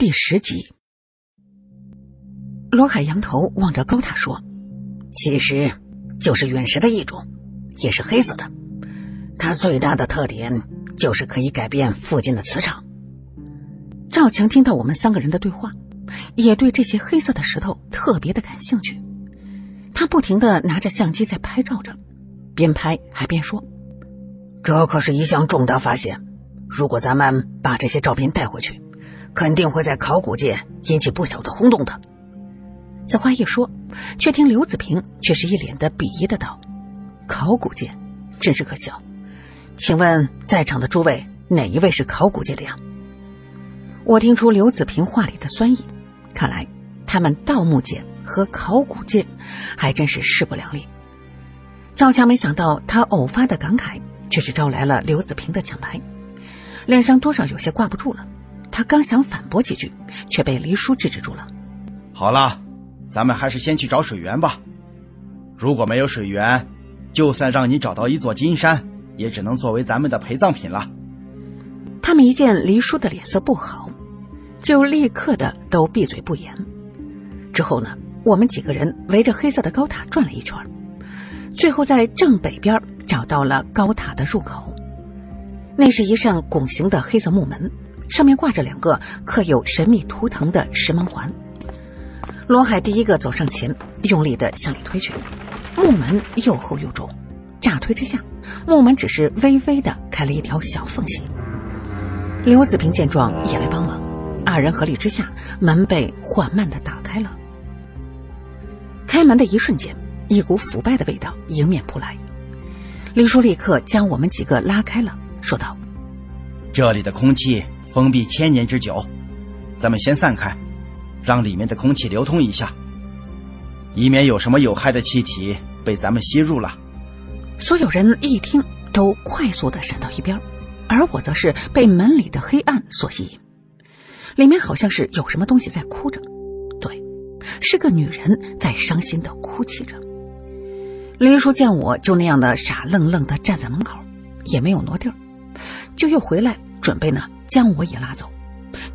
[0.00, 0.72] 第十集。
[2.70, 4.42] 罗海仰头望着高塔说
[5.12, 5.74] ：“其实
[6.18, 7.28] 就是陨石的一种，
[7.76, 8.50] 也是黑色的。
[9.38, 10.62] 它最大的特点
[10.96, 12.86] 就是可以改变附近的磁场。”
[14.08, 15.72] 赵强听到我们三个人的对话，
[16.34, 19.02] 也对这些黑色的石头特别的感兴趣。
[19.92, 21.94] 他不停的拿着相机在拍照着，
[22.54, 23.62] 边拍还边说
[24.64, 26.24] ：“这可是一项重大发现，
[26.70, 28.80] 如果咱们把这些照片带回去。”
[29.34, 32.00] 肯定会在考古界引起不小的轰动的。
[33.08, 33.70] 此话一说，
[34.18, 36.60] 却听刘子平却是一脸的鄙夷的道
[37.26, 37.90] ：“考古界，
[38.38, 39.02] 真是可笑。
[39.76, 42.76] 请问在场的诸位，哪一位是考古界的呀？”
[44.04, 45.84] 我听出刘子平话里的酸意，
[46.34, 46.66] 看来
[47.06, 49.26] 他们盗墓界和考古界
[49.76, 50.86] 还真是势不两立。
[51.96, 54.00] 赵强没想到他偶发的感慨，
[54.30, 56.00] 却是招来了刘子平的抢白，
[56.86, 58.26] 脸上多少有些挂不住了。
[58.70, 59.92] 他刚想反驳几句，
[60.28, 61.46] 却被黎叔制止住了。
[62.12, 62.60] 好了，
[63.10, 64.60] 咱们还是先去找水源吧。
[65.56, 66.66] 如果没有水源，
[67.12, 70.88] 就算让你找到一座金山，也只能作为咱们的陪葬品了。
[72.02, 73.90] 他们一见黎叔的脸色不好，
[74.60, 76.54] 就立刻的都闭嘴不言。
[77.52, 80.56] 之后呢，我们几个人围着黑色的高塔转了一圈，
[81.50, 84.74] 最后在正北边找到了高塔的入口。
[85.76, 87.70] 那是一扇拱形的黑色木门。
[88.10, 91.32] 上面挂着两个刻有神秘图腾的石门环。
[92.46, 95.14] 罗海第一个走上前，用力的向里推去。
[95.76, 97.08] 木门又厚又重，
[97.60, 98.18] 乍推之下，
[98.66, 101.22] 木门只是微微的开了一条小缝隙。
[102.44, 104.02] 刘子平见状也来帮忙，
[104.44, 107.36] 二人合力之下，门被缓慢的打开了。
[109.06, 109.94] 开门的一瞬间，
[110.28, 112.16] 一股腐败的味道迎面扑来。
[113.14, 115.76] 李叔立刻将我们几个拉开了，说道
[116.72, 119.04] ：“这里的空气。”封闭千年之久，
[119.76, 120.56] 咱们先散开，
[121.24, 122.72] 让里面的空气流通一下，
[123.96, 126.78] 以免有什么有害的气体被咱们吸入了。
[127.58, 130.40] 所有人一听，都快速的闪到一边，
[130.88, 133.38] 而我则是被门里的黑暗所吸引。
[134.36, 136.20] 里面好像是有什么东西在哭着，
[136.80, 137.02] 对，
[137.60, 139.96] 是个女人在伤心的哭泣着。
[141.18, 143.98] 林叔见我就那样的傻愣愣的站在门口，
[144.44, 145.14] 也没有挪地儿，
[145.96, 147.24] 就又回来准备呢。
[147.50, 148.30] 将我也拉走，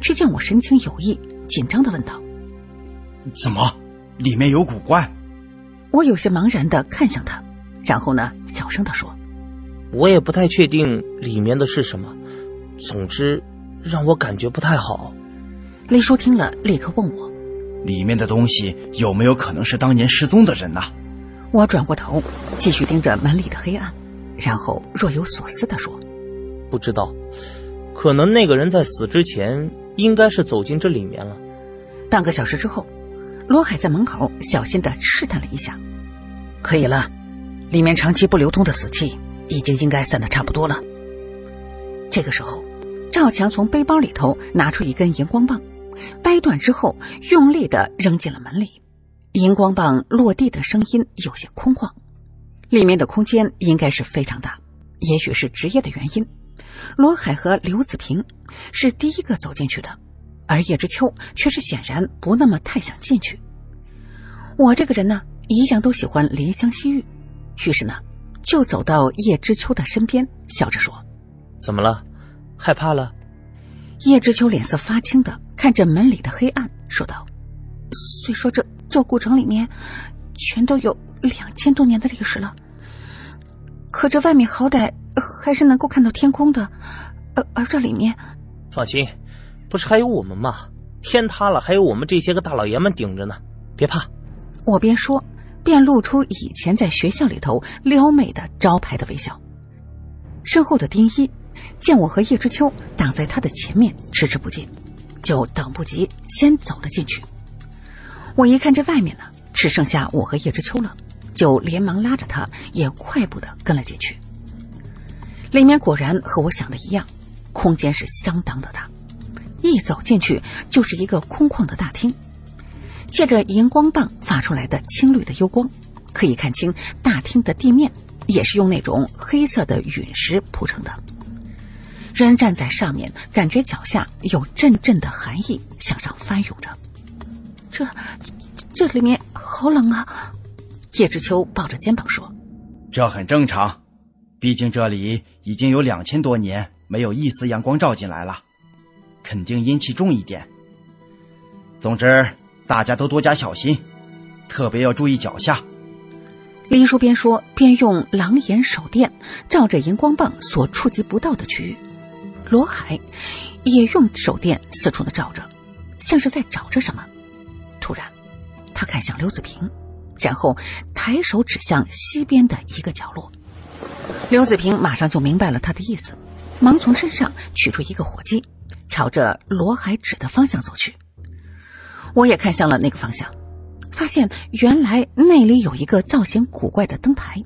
[0.02, 2.22] 却见我神情有异，紧张的问道
[3.44, 3.76] ：“怎么，
[4.18, 5.12] 里面有古怪？”
[5.92, 7.44] 我有些茫然的看向他，
[7.84, 9.14] 然后呢，小声的说
[9.92, 12.16] ：“我也不太确定里面的是什么，
[12.80, 13.44] 总之
[13.84, 15.14] 让我感觉不太好。”
[15.88, 17.30] 李叔听了，立刻问我
[17.86, 20.82] ：“里面的东西有没有可能是当年失踪的人呢？”
[21.52, 22.24] 我转过头，
[22.58, 23.94] 继续盯着门里的黑暗，
[24.38, 26.00] 然后若有所思的说
[26.72, 27.14] ：“不知道。”
[27.96, 31.38] 可能那个人在死之前应该是走进这里面了。
[32.12, 32.86] 半个小时之后，
[33.48, 35.80] 罗海在门口小心的试探了一下，
[36.62, 37.10] 可以了，
[37.72, 39.18] 里面长期不流通的死气
[39.48, 40.82] 已经应该散的差不多了。
[42.12, 42.64] 这个时候，
[43.12, 45.62] 赵强从背包里头拿出一根荧光棒，
[46.22, 46.98] 掰断之后
[47.32, 48.82] 用力的扔进了门里。
[49.32, 51.92] 荧光棒落地的声音有些空旷，
[52.70, 54.60] 里面的空间应该是非常大，
[55.00, 56.28] 也许是职业的原因。
[56.98, 58.24] 罗海和刘子平
[58.72, 59.90] 是第一个走进去的，
[60.48, 63.40] 而叶知秋却是显然不那么太想进去。
[64.58, 67.04] 我这个人呢，一向都喜欢怜香惜玉，
[67.66, 67.94] 于是呢，
[68.42, 70.94] 就走到叶知秋的身边，笑着说
[71.60, 72.04] ：“怎么了？
[72.58, 73.14] 害怕了？”
[74.06, 77.26] 叶知秋脸色发青的看着门里的黑暗，说道
[78.24, 79.68] ：“虽说这这古城里面
[80.36, 82.56] 全都有两千多年的历史了，
[83.92, 86.70] 可这外面好歹……”还是能够看到天空的，
[87.36, 88.16] 而而这里面，
[88.72, 89.08] 放心，
[89.70, 90.68] 不是还有我们吗？
[91.02, 93.36] 天塌了，还有我们这些个大老爷们顶着呢，
[93.76, 94.06] 别怕。
[94.66, 95.24] 我边说
[95.64, 99.40] 边露出以前在学校里头撩妹的招牌的微笑。
[100.44, 101.30] 身后的丁一
[101.80, 104.68] 见我和叶知秋挡在他的前面，迟迟不进，
[105.22, 107.22] 就等不及先走了进去。
[108.36, 109.24] 我一看这外面呢，
[109.54, 110.96] 只剩下我和叶知秋了，
[111.34, 114.18] 就连忙拉着他，也快步的跟了进去。
[115.56, 117.08] 里面果然和我想的一样，
[117.54, 118.90] 空间是相当的大。
[119.62, 122.14] 一走进去就是一个空旷的大厅，
[123.10, 125.70] 借着荧光棒发出来的青绿的幽光，
[126.12, 127.92] 可以看清大厅的地面
[128.28, 130.92] 也是用那种黑色的陨石铺成的。
[132.14, 136.70] 人站在上面，感觉脚下有阵阵的寒意向上翻涌着。
[137.70, 137.88] 这
[138.74, 140.34] 这里面好冷啊！
[140.94, 142.32] 叶知秋抱着肩膀说
[142.92, 143.82] ：“这很正常。”
[144.40, 148.44] 毕竟这里已经有两千多年没有一丝阳光照进来了，
[149.22, 150.48] 肯定阴气重一点。
[151.80, 152.28] 总之，
[152.66, 153.78] 大家都多加小心，
[154.50, 155.62] 特别要注意脚下。
[156.68, 159.14] 李叔边说边用狼眼手电
[159.48, 161.78] 照着荧光棒所触及不到的区域，
[162.50, 163.00] 罗海
[163.64, 165.48] 也用手电四处的照着，
[166.00, 167.06] 像是在找着什么。
[167.80, 168.04] 突然，
[168.74, 169.70] 他看向刘子平，
[170.20, 170.58] 然后
[170.96, 173.32] 抬手指向西边的一个角落。
[174.30, 176.14] 刘子平马上就明白了他的意思，
[176.60, 178.44] 忙从身上取出一个火机，
[178.90, 180.96] 朝着罗海指的方向走去。
[182.14, 183.32] 我也看向了那个方向。
[183.92, 187.46] 发现原来那里有一个造型古怪的灯台，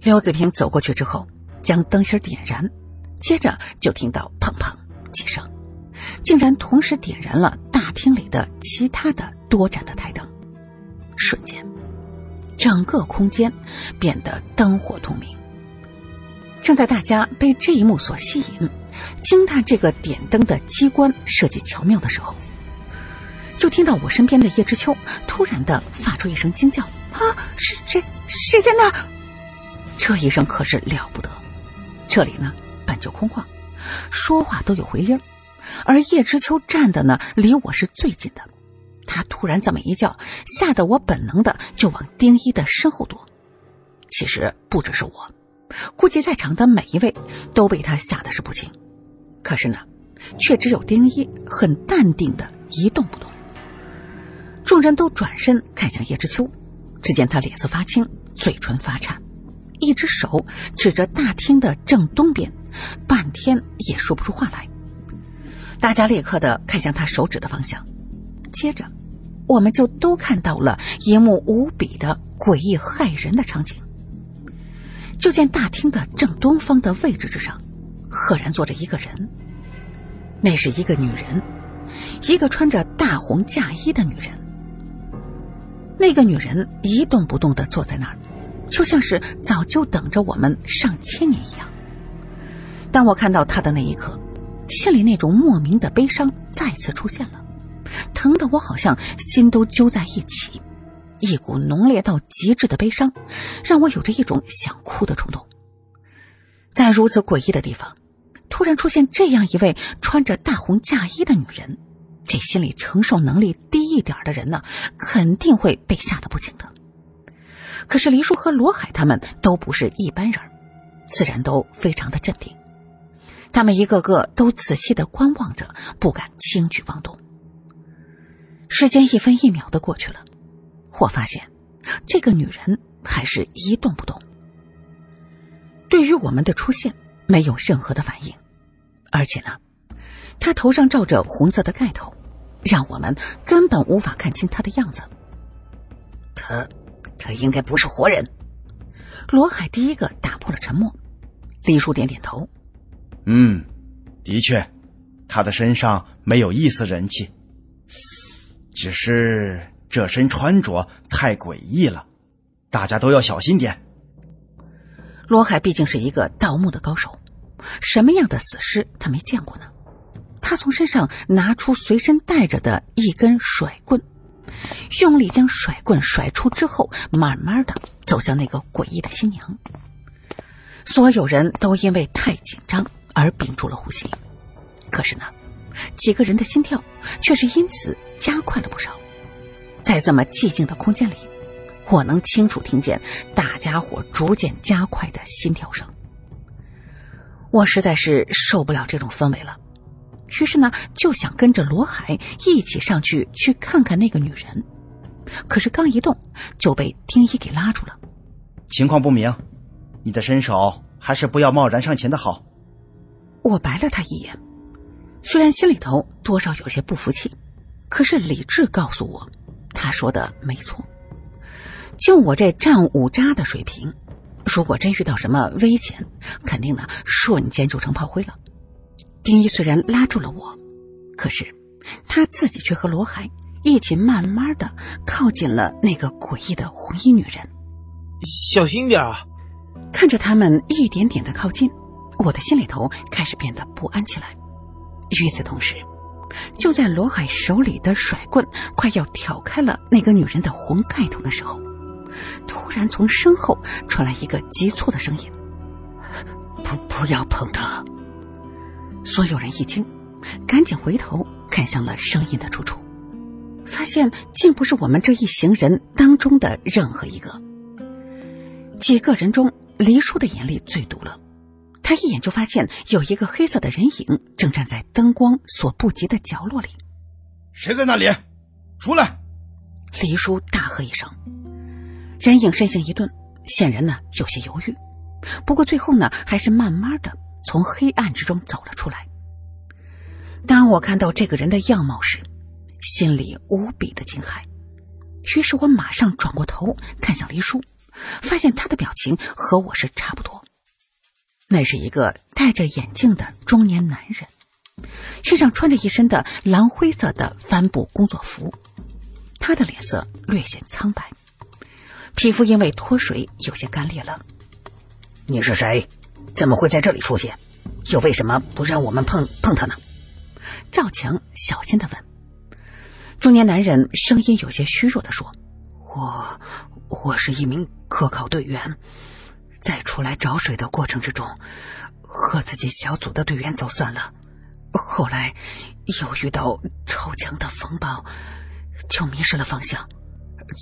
[0.00, 1.28] 刘子平走过去之后，
[1.62, 2.70] 将灯芯点燃，
[3.20, 4.72] 接着就听到砰砰
[5.12, 5.46] 几声，
[6.24, 10.26] 竟然同时点燃了大厅里的其他的多盏的台灯，
[11.16, 11.66] 瞬间，
[12.56, 13.52] 整个空间
[13.98, 15.36] 变得灯火通明。
[16.68, 18.68] 正在大家被这一幕所吸引，
[19.22, 22.34] 惊叹这个点灯的机关设计巧妙的时候。
[23.56, 24.94] 就听到我身边的叶知秋
[25.26, 27.24] 突然的发出一声惊叫：“啊，
[27.56, 28.04] 是谁？
[28.26, 29.08] 谁在那儿？”
[29.96, 31.30] 这一声可是了不得，
[32.06, 32.52] 这里呢
[32.84, 33.42] 本就空旷，
[34.10, 35.18] 说话都有回音
[35.86, 38.42] 而叶知秋站的呢离我是最近的，
[39.06, 43.24] 他突然这么一叫，吓得我本能的就往丁一的身后躲。
[44.10, 45.30] 其实不只是我，
[45.96, 47.14] 估计在场的每一位
[47.54, 48.70] 都被他吓得是不轻，
[49.42, 49.78] 可是呢，
[50.38, 53.30] 却只有丁一很淡定的一动不动。
[54.64, 56.50] 众人都转身看向叶知秋，
[57.02, 59.22] 只见他脸色发青，嘴唇发颤，
[59.78, 60.44] 一只手
[60.76, 62.52] 指着大厅的正东边，
[63.06, 64.68] 半天也说不出话来。
[65.80, 67.86] 大家立刻的看向他手指的方向，
[68.52, 68.84] 接着，
[69.46, 73.76] 我们就都看到了一幕无比的诡异骇人的场景。
[75.18, 77.60] 就见大厅的正东方的位置之上，
[78.08, 79.28] 赫然坐着一个人，
[80.40, 81.42] 那是一个女人，
[82.22, 84.30] 一个穿着大红嫁衣的女人。
[85.98, 88.16] 那个女人一动不动的坐在那儿，
[88.68, 91.68] 就像是早就等着我们上千年一样。
[92.92, 94.16] 当我看到她的那一刻，
[94.68, 97.44] 心里那种莫名的悲伤再次出现了，
[98.14, 100.62] 疼得我好像心都揪在一起，
[101.20, 103.12] 一股浓烈到极致的悲伤，
[103.64, 105.46] 让我有着一种想哭的冲动。
[106.72, 107.96] 在如此诡异的地方，
[108.48, 111.78] 突然出现这样一位穿着大红嫁衣的女人。
[112.26, 114.62] 这心理承受能力低一点的人呢，
[114.98, 116.70] 肯定会被吓得不轻的。
[117.86, 120.42] 可是黎叔和罗海他们都不是一般人，
[121.08, 122.54] 自然都非常的镇定。
[123.50, 127.18] 他们一个个都仔细的观望着，不敢轻举妄动。
[128.68, 130.22] 时间一分一秒的过去了，
[131.00, 131.50] 我发现
[132.06, 134.20] 这个女人还是一动不动，
[135.88, 136.94] 对于我们的出现
[137.26, 138.34] 没有任何的反应，
[139.10, 139.58] 而且呢，
[140.40, 142.14] 她头上罩着红色的盖头。
[142.64, 143.14] 让我们
[143.46, 145.02] 根本无法看清她的样子。
[146.34, 146.68] 她，
[147.16, 148.28] 她应该不是活人。
[149.30, 150.92] 罗海第一个打破了沉默。
[151.62, 152.48] 李叔点点头
[153.26, 153.64] ：“嗯，
[154.24, 154.68] 的确，
[155.28, 157.30] 她的身上没有一丝人气，
[158.74, 162.06] 只是这身穿着太诡异了，
[162.70, 163.82] 大家都要小心点。”
[165.26, 167.18] 罗海毕竟是一个盗墓的高手，
[167.80, 169.64] 什么样的死尸他没见过呢？
[170.40, 174.00] 他从身上拿出随身带着的一根甩棍，
[175.02, 177.74] 用力将甩棍甩出之后，慢慢的
[178.06, 179.58] 走向那个诡异的新娘。
[180.86, 184.10] 所有人都因为太紧张而屏住了呼吸，
[184.90, 185.24] 可是呢，
[185.98, 186.82] 几个人的心跳
[187.20, 188.98] 却是因此加快了不少。
[189.88, 191.14] 在这么寂静的空间里，
[191.88, 193.00] 我能清楚听见
[193.34, 195.88] 大家伙逐渐加快的心跳声。
[197.50, 199.56] 我实在是受不了这种氛围了。
[200.26, 204.62] 于是呢，就想跟着罗海一起上去去看看那个女人，
[205.48, 206.14] 可是刚一动
[206.58, 207.98] 就被丁一给拉住了。
[208.68, 209.34] 情况不明，
[210.02, 212.44] 你的身手还是不要贸然上前的好。
[213.40, 214.38] 我白了他一眼，
[215.22, 217.34] 虽然心里头多少有些不服气，
[217.88, 219.26] 可是理智告诉我，
[219.80, 220.84] 他说的没错。
[221.96, 223.92] 就我这战五渣的水平，
[224.44, 226.04] 如果真遇到什么危险，
[226.44, 228.34] 肯定呢瞬间就成炮灰了。
[229.22, 230.58] 丁一虽然拉住了我，
[231.16, 231.46] 可是
[232.08, 233.30] 他自己却和罗海
[233.62, 234.70] 一起慢慢的
[235.06, 237.48] 靠近了那个诡异的红衣女人。
[238.24, 239.24] 小心点啊！
[239.92, 241.70] 看着他们一点点的靠近，
[242.18, 244.36] 我的心里头开始变得不安起来。
[245.20, 245.76] 与此同时，
[246.56, 251.60] 就在罗海手里的甩棍快要挑开了那个女人的红盖头的时候，
[252.46, 255.30] 突然从身后传来一个急促的声音
[256.64, 257.84] ：“不，不要碰她！”
[259.04, 259.84] 所有人一惊，
[260.46, 262.78] 赶紧回头看向了声音的出处。
[263.64, 267.40] 发现竟不是我们这一行人当中的任何一个。
[268.80, 271.18] 几个人中，黎叔的眼力最毒了，
[271.88, 276.68] 他一眼就发现有一个黑色的人影正站在灯光所不及的角落里。
[277.54, 278.14] 谁在那里？
[278.78, 279.18] 出来！
[280.02, 281.10] 黎叔大喝一声，
[282.20, 283.10] 人影身形一顿，
[283.46, 284.76] 显然呢有些犹豫，
[285.46, 289.08] 不过最后呢还是慢慢的从黑暗之中走了出来。
[290.46, 292.20] 当我看到这个人的样貌时，
[292.82, 294.42] 心里无比的惊骇，
[295.22, 297.62] 于是我马上转过头看向黎叔，
[298.20, 300.44] 发现他的表情和我是差不多。
[301.50, 304.28] 那是一个戴着眼镜的中年男人，
[305.22, 308.52] 身上穿着一身的蓝灰色的帆布工作服，
[309.40, 311.10] 他的脸色略显苍白，
[312.14, 314.26] 皮肤因为脱水有些干裂了。
[315.24, 315.88] 你是谁？
[316.34, 317.38] 怎么会在这里出现？
[317.86, 319.74] 又为什么不让我们碰碰他呢？
[320.70, 322.04] 赵强小心的问。
[323.20, 325.32] 中年男人声音有些虚弱的说
[325.96, 326.40] ：“我，
[326.88, 328.76] 我是一名科考队员，
[329.60, 331.26] 在出来找水的过程之中，
[332.02, 334.12] 和自己小组的队员走散了。
[334.72, 335.34] 后来
[336.00, 338.04] 又遇到超强的风暴，
[338.88, 339.88] 就迷失了方向，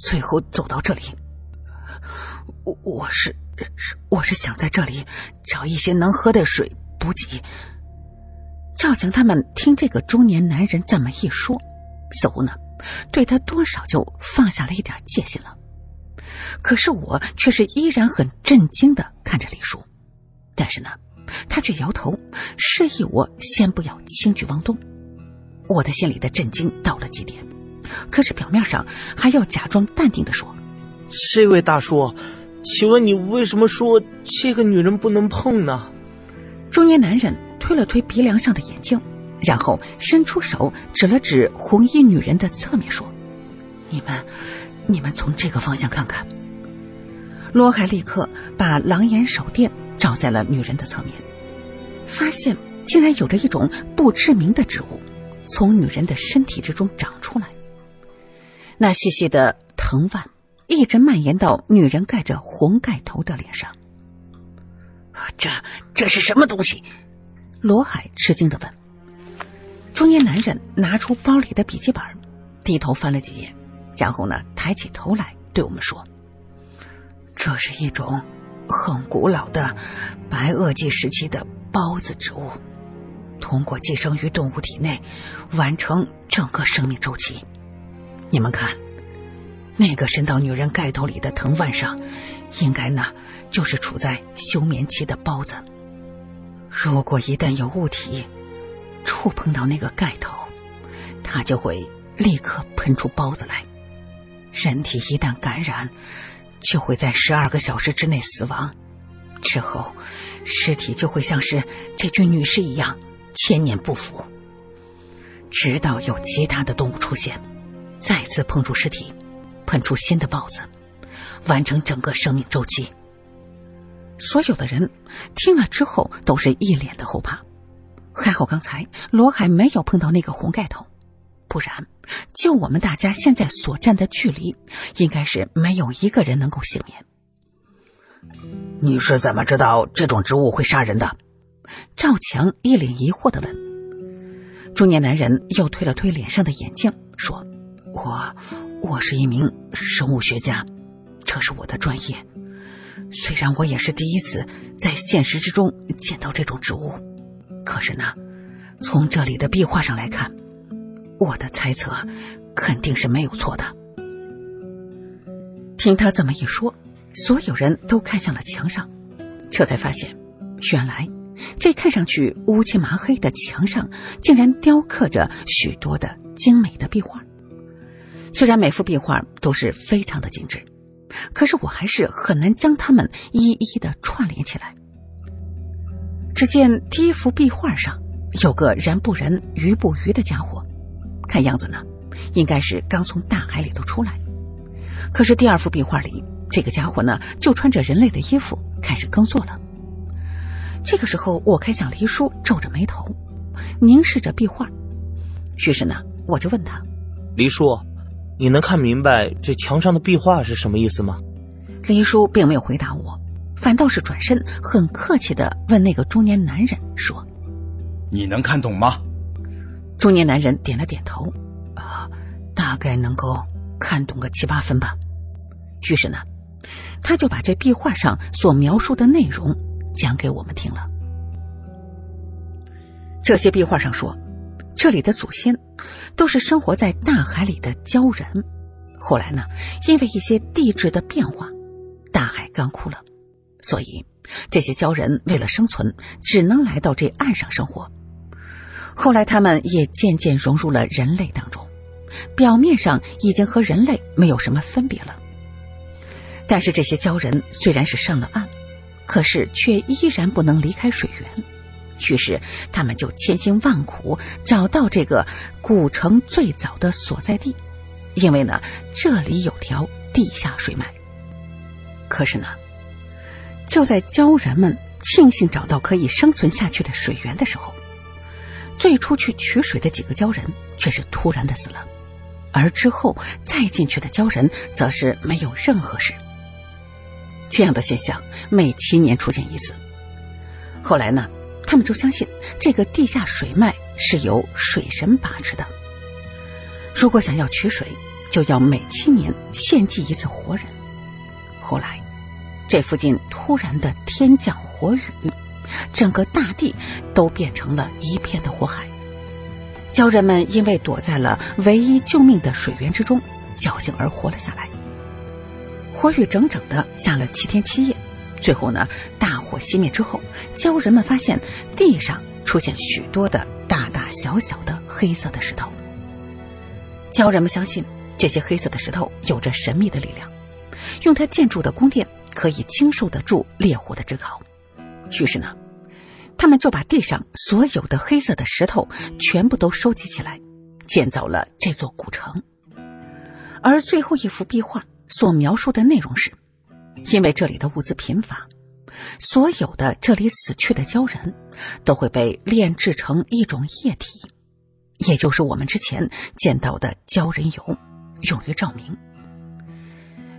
[0.05, 1.03] 最后走到这里。
[2.65, 3.37] 我我是
[3.77, 5.05] 是我是想在这里
[5.45, 7.43] 找一些能喝的水补给。”
[8.79, 11.59] 赵强他们听这个中年男人这么一说。
[12.21, 12.53] 似乎呢，
[13.11, 15.57] 对他多少就放下了一点戒心了。
[16.63, 19.83] 可是我却是依然很震惊的看着李叔，
[20.55, 20.91] 但是呢，
[21.49, 22.19] 他却摇头，
[22.57, 24.77] 示意我先不要轻举妄动。
[25.69, 27.45] 我的心里的震惊到了极点，
[28.11, 30.55] 可是表面上还要假装淡定的说
[31.33, 32.15] ：“这位大叔，
[32.63, 35.91] 请问你为什么说这个女人不能碰呢？”
[36.71, 39.01] 中年男人推了推鼻梁上的眼镜。
[39.43, 43.07] 然后伸出手指了指红衣女人的侧面，说
[43.91, 44.25] ：“你们，
[44.87, 46.27] 你们从这个方向看看。”
[47.53, 48.29] 罗海立刻
[48.59, 51.15] 把狼眼手电照在了女人的侧面，
[52.07, 55.01] 发现竟然有着一种不知名的植物
[55.49, 57.47] 从女人的身体之中长出来。
[58.79, 60.29] 那细细的藤蔓
[60.67, 63.75] 一直蔓延到女人盖着红盖头的脸上。
[65.39, 65.49] 这
[65.95, 66.83] 这是什么东西？
[67.63, 68.71] 罗海吃惊的问。
[69.95, 72.05] 中年男人拿出包里的笔记本，
[72.65, 73.55] 低头翻了几页，
[73.97, 76.05] 然后呢，抬起头来对我们说
[77.35, 78.23] ：“这是一种
[78.69, 79.77] 很古老的
[80.31, 82.51] 白垩纪时期的孢子植物，
[83.41, 85.01] 通过寄生于动物体内，
[85.53, 87.45] 完成整个生命周期。
[88.31, 88.77] 你们看，
[89.77, 92.01] 那个伸到女人盖头里的藤蔓上，
[92.61, 93.13] 应该呢
[93.51, 95.55] 就是处在休眠期的孢子。
[96.71, 98.27] 如果一旦有物体……”
[99.09, 100.37] 触碰到那个盖头，
[101.23, 103.65] 它就会立刻喷出孢子来。
[104.57, 105.91] 人体一旦感染，
[106.61, 108.75] 就会在十二个小时之内死亡。
[109.43, 109.95] 之后，
[110.47, 111.63] 尸体就会像是
[111.99, 112.99] 这具女尸一样
[113.35, 114.25] 千年不腐，
[115.51, 117.39] 直到有其他的动物出现，
[117.99, 119.13] 再次碰触尸体，
[119.67, 120.63] 喷出新的孢子，
[121.47, 122.91] 完成整个生命周期。
[124.19, 124.91] 所有的人
[125.35, 127.43] 听了之后，都是一脸的后怕。
[128.15, 130.87] 还好刚才罗海没有碰到那个红盖头，
[131.57, 131.87] 不然
[132.35, 134.55] 就我们大家现在所站的距离，
[134.99, 137.07] 应该是没有一个人能够幸免。
[138.79, 141.17] 你是怎么知道这种植物会杀人的？
[141.97, 144.75] 赵强一脸疑惑的问。
[144.75, 147.43] 中年男人又推了推脸上的眼镜，说
[147.95, 148.37] ：“我
[148.83, 150.67] 我是一名生物学家，
[151.25, 152.17] 这是我的专业。
[153.11, 154.47] 虽然我也是第一次
[154.79, 156.93] 在现实之中见到这种植物。”
[157.65, 158.13] 可是呢，
[158.83, 160.31] 从这里的壁画上来看，
[161.19, 161.93] 我的猜测
[162.55, 163.65] 肯定是没有错的。
[165.77, 166.75] 听他这么一说，
[167.15, 168.91] 所有人都看向了墙上，
[169.51, 170.17] 这才发现，
[170.73, 171.09] 原来
[171.59, 177.23] 这看上去乌漆麻黑的墙上，竟然雕刻着许多的精美的壁画。
[178.33, 180.65] 虽然每幅壁画都是非常的精致，
[181.33, 184.75] 可是我还是很难将它们一一的串联起来。
[186.35, 188.03] 只见第一幅壁画上
[188.43, 190.56] 有个人不人鱼不鱼的家伙，
[191.27, 191.83] 看样子呢，
[192.35, 194.19] 应该是刚从大海里头出来。
[195.13, 199.61] 可是第二幅壁画里，这个家伙呢就穿着人类的衣服开始耕作了。
[200.85, 203.15] 这个时候，我看向黎叔，皱着眉头，
[203.81, 204.69] 凝视着壁画。
[205.57, 206.83] 于是呢，我就问他
[207.35, 207.79] ：“黎叔，
[208.39, 211.19] 你能看明白这墙上的壁画是什么意思吗？”
[211.89, 213.19] 黎叔并没有回答我。
[213.57, 217.27] 反倒是转身，很客气的问那个中年男人说
[218.13, 219.01] ：“你能看懂吗？”
[219.99, 221.33] 中年男人点了点头，
[221.75, 222.09] 啊，
[222.55, 223.45] 大概能够
[223.81, 224.95] 看懂个七八分吧。
[225.91, 226.19] 于是呢，
[227.03, 229.55] 他就把这壁画上所描述的内容
[229.95, 230.89] 讲给我们听了。
[233.23, 234.17] 这些壁画上说，
[234.75, 235.59] 这里的祖先
[236.15, 238.45] 都是生活在大海里的鲛人。
[238.99, 239.45] 后来呢，
[239.89, 241.49] 因为一些地质的变化，
[242.13, 243.03] 大海干枯了，
[243.61, 244.05] 所以
[244.51, 247.91] 这些鲛人为了生存，只能来到这岸上生活。
[248.99, 251.65] 后来，他们也渐渐融入了人类当中，
[252.35, 255.21] 表面上已经和人类没有什么分别了。
[256.49, 258.49] 但是，这些鲛人虽然是上了岸，
[259.05, 261.45] 可是却依然不能离开水源。
[262.09, 262.41] 于是，
[262.73, 265.27] 他们就千辛万苦找到这个
[265.61, 267.55] 古城最早的所在地，
[268.15, 268.63] 因为呢，
[268.95, 270.87] 这里有条地下水脉。
[272.09, 272.49] 可是呢，
[273.69, 277.75] 就在鲛人们庆幸找到可以生存下去的水源的时候，
[278.79, 280.45] 最初去取水的几个鲛人
[280.77, 281.87] 却是突然的死了，
[282.53, 286.13] 而之后再进去的鲛人则是没有任何事。
[287.51, 289.75] 这样的现象每七年出现一次。
[290.83, 291.29] 后来呢？
[291.69, 292.25] 他们就相信
[292.61, 295.67] 这个地下水脉是由水神把持的。
[296.95, 297.89] 如果想要取水，
[298.31, 300.65] 就要每七年献祭一次活人。
[301.61, 302.01] 后来，
[302.69, 305.01] 这附近突然的天降火雨，
[305.93, 306.75] 整个大地
[307.15, 308.87] 都变成了一片的火海。
[309.93, 313.21] 鲛人们因为躲在了唯一救命的水源之中，
[313.57, 314.69] 侥幸而活了下来。
[315.93, 317.97] 火雨整整的下了七天七夜。
[318.39, 318.87] 最后呢，
[319.19, 320.21] 大火熄灭之后，
[320.55, 321.41] 鲛人们发现
[321.75, 325.73] 地上出现许多的大大小小的黑色的石头。
[327.11, 327.83] 鲛人们相信
[328.19, 330.31] 这些黑色的石头有着神秘的力量，
[331.05, 334.39] 用它建筑的宫殿可以经受得住烈火的炙烤。
[335.11, 335.57] 于是呢，
[336.37, 340.41] 他们就把地上所有的黑色的石头全部都收集起来，
[340.87, 342.43] 建造了这座古城。
[343.63, 346.33] 而最后一幅壁画所描述的内容是。
[347.13, 348.49] 因为这里的物资贫乏，
[349.21, 351.35] 所有的这里死去的鲛人，
[351.85, 354.23] 都会被炼制成一种液体，
[354.97, 357.79] 也就是我们之前见到的鲛人油，
[358.23, 358.97] 用于照明。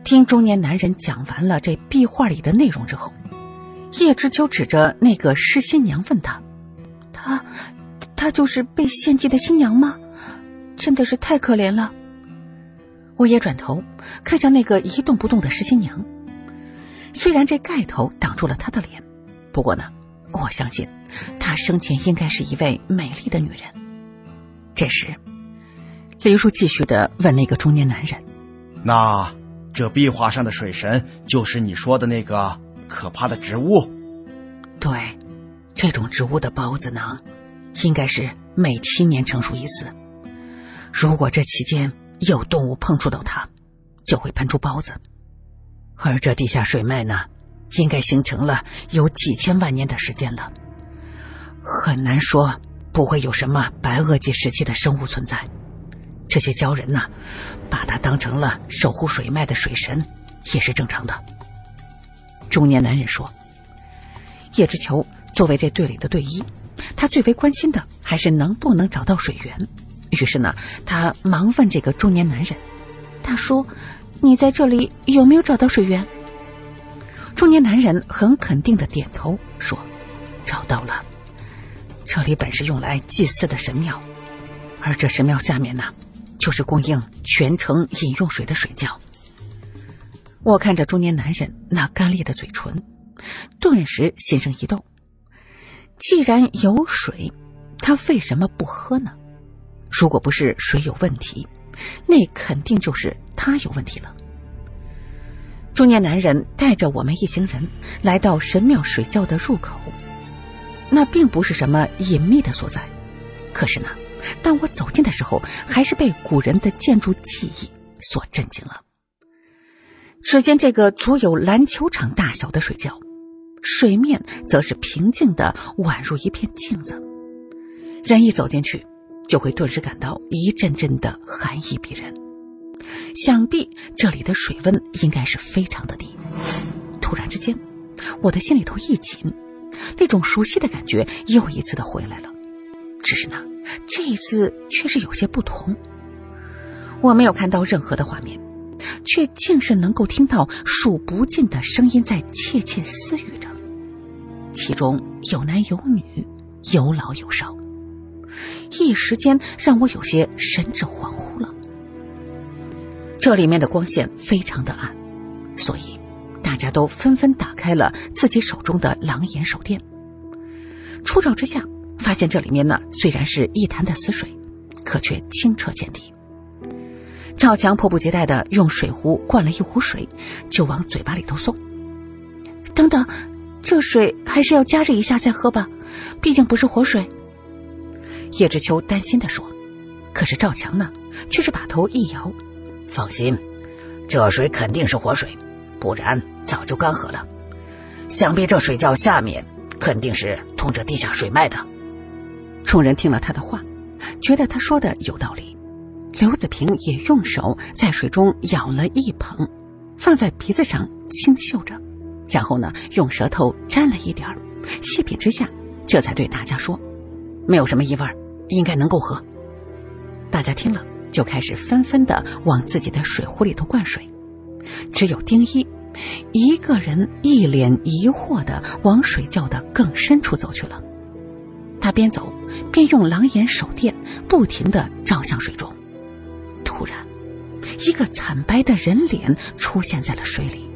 [0.03, 3.13] 听中年男人讲完了这壁画里的内容之后，
[3.93, 6.41] 叶知秋指着那个失新娘问他
[7.13, 7.45] ：“她，
[8.15, 9.97] 她就是被献祭的新娘吗？
[10.76, 11.93] 真的是太可怜了。”
[13.15, 13.84] 我也转头
[14.23, 16.06] 看向那个一动不动的失新娘。
[17.13, 19.04] 虽然这盖头挡住了她的脸，
[19.52, 19.86] 不过呢，
[20.32, 20.88] 我相信
[21.39, 23.60] 她生前应该是一位美丽的女人。
[24.76, 25.15] 这时，
[26.21, 28.23] 林叔继续的问那个中年男人
[28.84, 29.34] ：“那
[29.73, 33.69] 这壁画上的水神就是你说的那个可怕的植物
[34.80, 35.17] ？”“对，
[35.73, 37.21] 这种植物的孢子囊，
[37.84, 39.93] 应该是每七年成熟一次。
[40.91, 43.50] 如果这期间有动物碰触到它，
[44.06, 44.93] 就会喷出孢子。”
[46.00, 47.21] 而这地下水脉呢，
[47.78, 50.52] 应该形成了有几千万年的时间了，
[51.63, 52.62] 很难说
[52.93, 55.50] 不会有什么白垩纪时期的生物存在。
[56.30, 57.10] 这些鲛人呢，
[57.69, 60.06] 把它当成了守护水脉的水神，
[60.54, 61.23] 也是正常的。
[62.58, 63.32] 中年男人说
[64.58, 66.43] ：“叶之秋作为这队里的队医，
[66.96, 69.67] 他最为关心的还是能不能找到水源。
[70.10, 72.58] 于是呢，他忙问这个中年男人
[73.22, 73.63] ：‘大叔。’”
[74.22, 76.08] 你在这里有没有找到水源？
[77.36, 79.78] 中年男人很肯定的点头说
[80.43, 81.06] ：“找到了。
[82.06, 84.02] 这里本是用来祭祀的神庙，
[84.82, 85.84] 而这神庙下面呢，
[86.39, 89.00] 就是供应全城饮用水的水窖。”
[90.47, 92.81] 我看着中年男人那干裂的嘴唇，
[93.60, 94.86] 顿时心生一动。
[95.99, 97.33] 既然有水，
[97.79, 99.12] 他为什么不喝呢？
[99.91, 101.45] 如果不是水有问题，
[102.05, 104.15] 那肯定就是他有问题了。
[105.73, 107.67] 中年男人带着我们一行人
[108.01, 109.77] 来到神庙水窖的入口，
[110.89, 112.88] 那并不是什么隐秘的所在。
[113.53, 113.89] 可是呢，
[114.41, 118.83] 当我走近的时候，还是被古人的建筑技艺所震惊了。
[120.28, 123.00] 只见这个足有篮球场大小的水窖，
[123.62, 127.02] 水面则是平静的，宛如一片镜子。
[128.04, 128.86] 人一走进去。
[129.30, 132.13] 就会顿时感到一阵阵的寒意逼人，
[133.13, 136.08] 想必这里的水温应该是非常的低。
[137.02, 137.54] 突然之间，
[138.22, 139.34] 我的心里头一紧，
[139.98, 142.32] 那种熟悉的感觉又一次的回来了。
[143.04, 143.44] 只是呢，
[143.86, 145.76] 这一次却是有些不同。
[147.02, 148.40] 我没有看到任何的画面，
[149.06, 153.48] 却竟是能够听到数不尽的声音在窃窃私语着，
[154.54, 156.26] 其中有男有女，
[156.72, 157.56] 有老有少。
[158.80, 161.54] 一时间让我有些神志恍惚了。
[163.20, 164.96] 这里面的光线非常的暗，
[165.56, 166.00] 所以
[166.44, 169.82] 大家都纷纷打开了自己手中的狼眼手电。
[171.04, 171.63] 初照之下，
[171.98, 174.30] 发现这里面呢虽然是一潭的死水，
[174.84, 176.13] 可却清澈见底。
[177.38, 180.10] 赵强迫不及待的用水壶灌了一壶水，
[180.50, 181.56] 就往嘴巴里头送。
[182.73, 183.06] 等等，
[183.62, 185.69] 这水还是要加热一下再喝吧，
[186.21, 187.08] 毕竟不是活水。
[188.34, 189.45] 叶知秋担心的说。
[190.13, 190.91] 可是赵强呢，
[191.30, 192.32] 却是把头一摇。
[192.89, 193.38] 放心，
[194.10, 195.30] 这水肯定是活水，
[195.80, 197.28] 不然早就干涸了。
[198.10, 199.45] 想必这水窖下面
[199.80, 201.58] 肯定是通着地下水脉的。
[202.63, 203.62] 众人听了他的话，
[204.21, 205.57] 觉得他说的有道理。
[206.19, 209.47] 刘子平也用手在水中舀了一捧，
[209.97, 211.80] 放在鼻子上轻嗅着，
[212.30, 214.38] 然后呢，用舌头沾了一点儿，
[214.82, 215.49] 细品之下，
[215.86, 216.80] 这才对大家说
[217.47, 218.06] ：“没有什么异味，
[218.49, 219.23] 应该能够喝。”
[220.32, 220.84] 大家听了。
[221.10, 224.08] 就开始纷纷的往自己的水壶里头灌水，
[224.91, 225.65] 只有丁一
[226.32, 230.84] 一个人一脸疑惑的往水窖的更深处走去了。
[231.80, 232.32] 他边走
[232.71, 233.95] 边用狼眼手电
[234.27, 235.73] 不停的照向水中，
[236.78, 237.08] 突然，
[237.88, 240.70] 一个惨白的人脸出现在了水里。